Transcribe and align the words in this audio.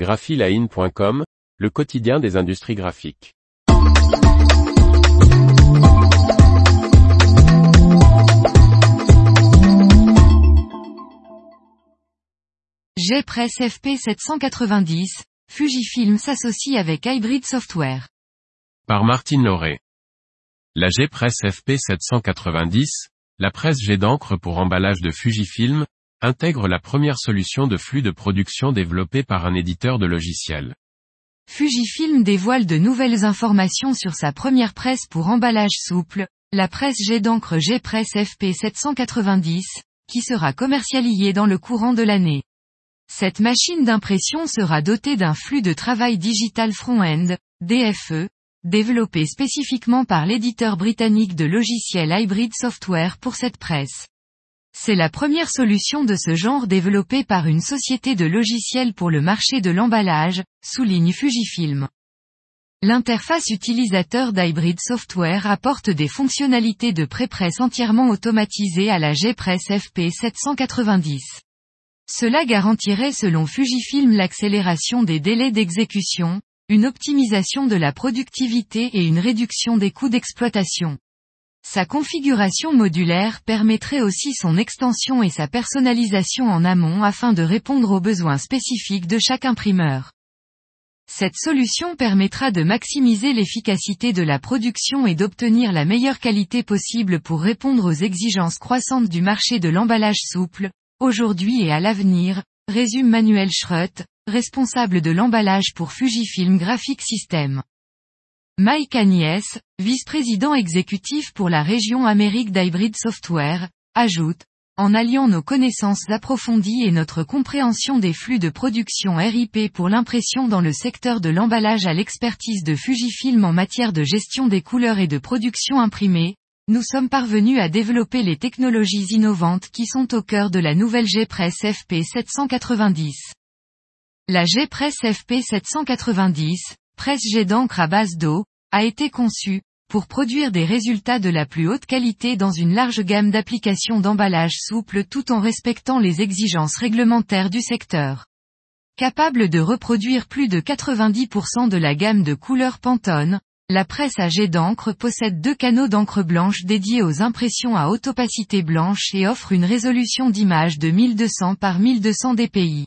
graphiline.com, 0.00 1.24
le 1.58 1.68
quotidien 1.68 2.20
des 2.20 2.38
industries 2.38 2.74
graphiques. 2.74 3.34
G-Press 12.96 13.52
FP790, 13.60 15.22
Fujifilm 15.50 16.16
s'associe 16.16 16.78
avec 16.78 17.04
Hybrid 17.04 17.44
Software. 17.44 18.08
Par 18.86 19.04
Martine 19.04 19.44
Lauré. 19.44 19.80
La 20.74 20.88
G-Press 20.88 21.42
FP790, 21.44 22.86
la 23.38 23.50
presse 23.50 23.82
jet 23.82 23.98
d'encre 23.98 24.36
pour 24.36 24.56
emballage 24.56 25.02
de 25.02 25.10
Fujifilm, 25.10 25.84
intègre 26.22 26.68
la 26.68 26.78
première 26.78 27.18
solution 27.18 27.66
de 27.66 27.76
flux 27.76 28.02
de 28.02 28.10
production 28.10 28.72
développée 28.72 29.22
par 29.22 29.46
un 29.46 29.54
éditeur 29.54 29.98
de 29.98 30.06
logiciels. 30.06 30.74
Fujifilm 31.50 32.22
dévoile 32.22 32.66
de 32.66 32.76
nouvelles 32.76 33.24
informations 33.24 33.94
sur 33.94 34.14
sa 34.14 34.32
première 34.32 34.74
presse 34.74 35.06
pour 35.08 35.28
emballage 35.28 35.78
souple, 35.78 36.26
la 36.52 36.68
presse 36.68 36.98
jet 37.02 37.20
d'encre 37.20 37.58
G-Press 37.58 38.14
FP790, 38.14 39.62
qui 40.08 40.20
sera 40.20 40.52
commercialisée 40.52 41.32
dans 41.32 41.46
le 41.46 41.58
courant 41.58 41.94
de 41.94 42.02
l'année. 42.02 42.42
Cette 43.10 43.40
machine 43.40 43.84
d'impression 43.84 44.46
sera 44.46 44.82
dotée 44.82 45.16
d'un 45.16 45.34
flux 45.34 45.62
de 45.62 45.72
travail 45.72 46.18
digital 46.18 46.72
front-end, 46.72 47.34
DFE, 47.60 48.28
développé 48.62 49.26
spécifiquement 49.26 50.04
par 50.04 50.26
l'éditeur 50.26 50.76
britannique 50.76 51.34
de 51.34 51.46
logiciels 51.46 52.12
Hybrid 52.12 52.52
Software 52.54 53.16
pour 53.18 53.34
cette 53.34 53.56
presse. 53.56 54.06
C'est 54.72 54.94
la 54.94 55.10
première 55.10 55.50
solution 55.50 56.04
de 56.04 56.16
ce 56.16 56.34
genre 56.34 56.66
développée 56.66 57.24
par 57.24 57.46
une 57.46 57.60
société 57.60 58.14
de 58.14 58.24
logiciels 58.24 58.94
pour 58.94 59.10
le 59.10 59.20
marché 59.20 59.60
de 59.60 59.70
l'emballage, 59.70 60.42
souligne 60.64 61.12
Fujifilm. 61.12 61.88
L'interface 62.82 63.50
utilisateur 63.50 64.32
d'Hybrid 64.32 64.78
Software 64.80 65.46
apporte 65.46 65.90
des 65.90 66.08
fonctionnalités 66.08 66.94
de 66.94 67.04
prépresse 67.04 67.60
entièrement 67.60 68.08
automatisées 68.08 68.90
à 68.90 68.98
la 68.98 69.12
G-Press 69.12 69.68
FP790. 69.68 71.18
Cela 72.10 72.46
garantirait 72.46 73.12
selon 73.12 73.44
Fujifilm 73.44 74.12
l'accélération 74.12 75.02
des 75.02 75.20
délais 75.20 75.52
d'exécution, 75.52 76.40
une 76.70 76.86
optimisation 76.86 77.66
de 77.66 77.76
la 77.76 77.92
productivité 77.92 78.86
et 78.94 79.04
une 79.04 79.18
réduction 79.18 79.76
des 79.76 79.90
coûts 79.90 80.08
d'exploitation. 80.08 80.96
Sa 81.62 81.84
configuration 81.84 82.72
modulaire 82.72 83.42
permettrait 83.42 84.00
aussi 84.00 84.32
son 84.34 84.56
extension 84.56 85.22
et 85.22 85.30
sa 85.30 85.46
personnalisation 85.46 86.46
en 86.46 86.64
amont 86.64 87.02
afin 87.02 87.32
de 87.32 87.42
répondre 87.42 87.90
aux 87.92 88.00
besoins 88.00 88.38
spécifiques 88.38 89.06
de 89.06 89.18
chaque 89.18 89.44
imprimeur. 89.44 90.12
Cette 91.12 91.36
solution 91.36 91.96
permettra 91.96 92.50
de 92.50 92.62
maximiser 92.62 93.32
l'efficacité 93.32 94.12
de 94.12 94.22
la 94.22 94.38
production 94.38 95.06
et 95.06 95.14
d'obtenir 95.14 95.72
la 95.72 95.84
meilleure 95.84 96.20
qualité 96.20 96.62
possible 96.62 97.20
pour 97.20 97.42
répondre 97.42 97.84
aux 97.84 97.92
exigences 97.92 98.58
croissantes 98.58 99.08
du 99.08 99.20
marché 99.20 99.58
de 99.58 99.68
l'emballage 99.68 100.20
souple, 100.22 100.70
aujourd'hui 101.00 101.62
et 101.62 101.72
à 101.72 101.80
l'avenir, 101.80 102.42
résume 102.68 103.08
Manuel 103.08 103.50
Schrött, 103.50 104.04
responsable 104.28 105.00
de 105.00 105.10
l'emballage 105.10 105.74
pour 105.74 105.92
Fujifilm 105.92 106.58
Graphic 106.58 107.02
System. 107.02 107.62
Mike 108.62 108.94
Agnès, 108.94 109.58
vice-président 109.78 110.52
exécutif 110.52 111.32
pour 111.32 111.48
la 111.48 111.62
région 111.62 112.04
Amérique 112.04 112.52
d'Hybrid 112.52 112.94
Software, 112.94 113.70
ajoute, 113.94 114.42
en 114.76 114.92
alliant 114.92 115.28
nos 115.28 115.40
connaissances 115.40 116.10
approfondies 116.10 116.82
et 116.84 116.90
notre 116.90 117.22
compréhension 117.22 117.98
des 117.98 118.12
flux 118.12 118.38
de 118.38 118.50
production 118.50 119.16
RIP 119.16 119.72
pour 119.72 119.88
l'impression 119.88 120.46
dans 120.46 120.60
le 120.60 120.74
secteur 120.74 121.22
de 121.22 121.30
l'emballage 121.30 121.86
à 121.86 121.94
l'expertise 121.94 122.62
de 122.62 122.74
Fujifilm 122.74 123.46
en 123.46 123.54
matière 123.54 123.94
de 123.94 124.04
gestion 124.04 124.46
des 124.46 124.60
couleurs 124.60 124.98
et 124.98 125.08
de 125.08 125.16
production 125.16 125.80
imprimée, 125.80 126.36
nous 126.68 126.82
sommes 126.82 127.08
parvenus 127.08 127.58
à 127.60 127.70
développer 127.70 128.22
les 128.22 128.36
technologies 128.36 129.06
innovantes 129.08 129.70
qui 129.72 129.86
sont 129.86 130.14
au 130.14 130.20
cœur 130.20 130.50
de 130.50 130.58
la 130.58 130.74
nouvelle 130.74 131.06
G-Press 131.06 131.62
FP790. 131.62 133.14
La 134.28 134.44
G-Press 134.44 134.96
FP790, 135.02 136.74
presse 136.98 137.22
jet 137.32 137.46
d'encre 137.46 137.80
à 137.80 137.86
base 137.86 138.18
d'eau, 138.18 138.44
a 138.72 138.84
été 138.84 139.10
conçue, 139.10 139.62
pour 139.88 140.06
produire 140.06 140.52
des 140.52 140.64
résultats 140.64 141.18
de 141.18 141.28
la 141.28 141.46
plus 141.46 141.68
haute 141.68 141.84
qualité 141.84 142.36
dans 142.36 142.52
une 142.52 142.74
large 142.74 143.00
gamme 143.00 143.32
d'applications 143.32 143.98
d'emballage 143.98 144.56
souple 144.56 145.04
tout 145.04 145.32
en 145.32 145.40
respectant 145.40 145.98
les 145.98 146.20
exigences 146.20 146.76
réglementaires 146.76 147.50
du 147.50 147.60
secteur. 147.60 148.26
Capable 148.96 149.48
de 149.48 149.58
reproduire 149.58 150.28
plus 150.28 150.46
de 150.46 150.60
90% 150.60 151.68
de 151.68 151.76
la 151.76 151.94
gamme 151.96 152.22
de 152.22 152.34
couleurs 152.34 152.78
Pantone, 152.78 153.40
la 153.68 153.84
presse 153.84 154.18
à 154.18 154.28
jet 154.28 154.48
d'encre 154.48 154.92
possède 154.92 155.40
deux 155.40 155.54
canaux 155.54 155.88
d'encre 155.88 156.22
blanche 156.22 156.64
dédiés 156.64 157.02
aux 157.02 157.22
impressions 157.22 157.76
à 157.76 157.88
haute 157.88 158.06
opacité 158.06 158.62
blanche 158.62 159.14
et 159.14 159.26
offre 159.26 159.52
une 159.52 159.64
résolution 159.64 160.30
d'image 160.30 160.78
de 160.78 160.90
1200 160.90 161.56
par 161.56 161.78
1200 161.78 162.34
dpi. 162.34 162.86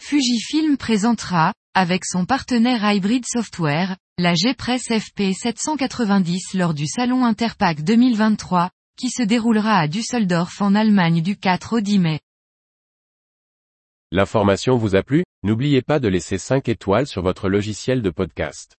Fujifilm 0.00 0.76
présentera, 0.76 1.52
avec 1.78 2.04
son 2.04 2.24
partenaire 2.24 2.80
Hybrid 2.82 3.24
Software, 3.24 3.96
la 4.18 4.34
G-Press 4.34 4.88
FP790 4.88 6.58
lors 6.58 6.74
du 6.74 6.88
Salon 6.88 7.24
Interpack 7.24 7.82
2023, 7.84 8.70
qui 8.98 9.10
se 9.10 9.22
déroulera 9.22 9.78
à 9.78 9.86
Düsseldorf 9.86 10.60
en 10.60 10.74
Allemagne 10.74 11.22
du 11.22 11.36
4 11.36 11.76
au 11.76 11.80
10 11.80 11.98
mai. 12.00 12.20
L'information 14.10 14.76
vous 14.76 14.96
a 14.96 15.04
plu? 15.04 15.22
N'oubliez 15.44 15.80
pas 15.80 16.00
de 16.00 16.08
laisser 16.08 16.36
5 16.36 16.68
étoiles 16.68 17.06
sur 17.06 17.22
votre 17.22 17.48
logiciel 17.48 18.02
de 18.02 18.10
podcast. 18.10 18.74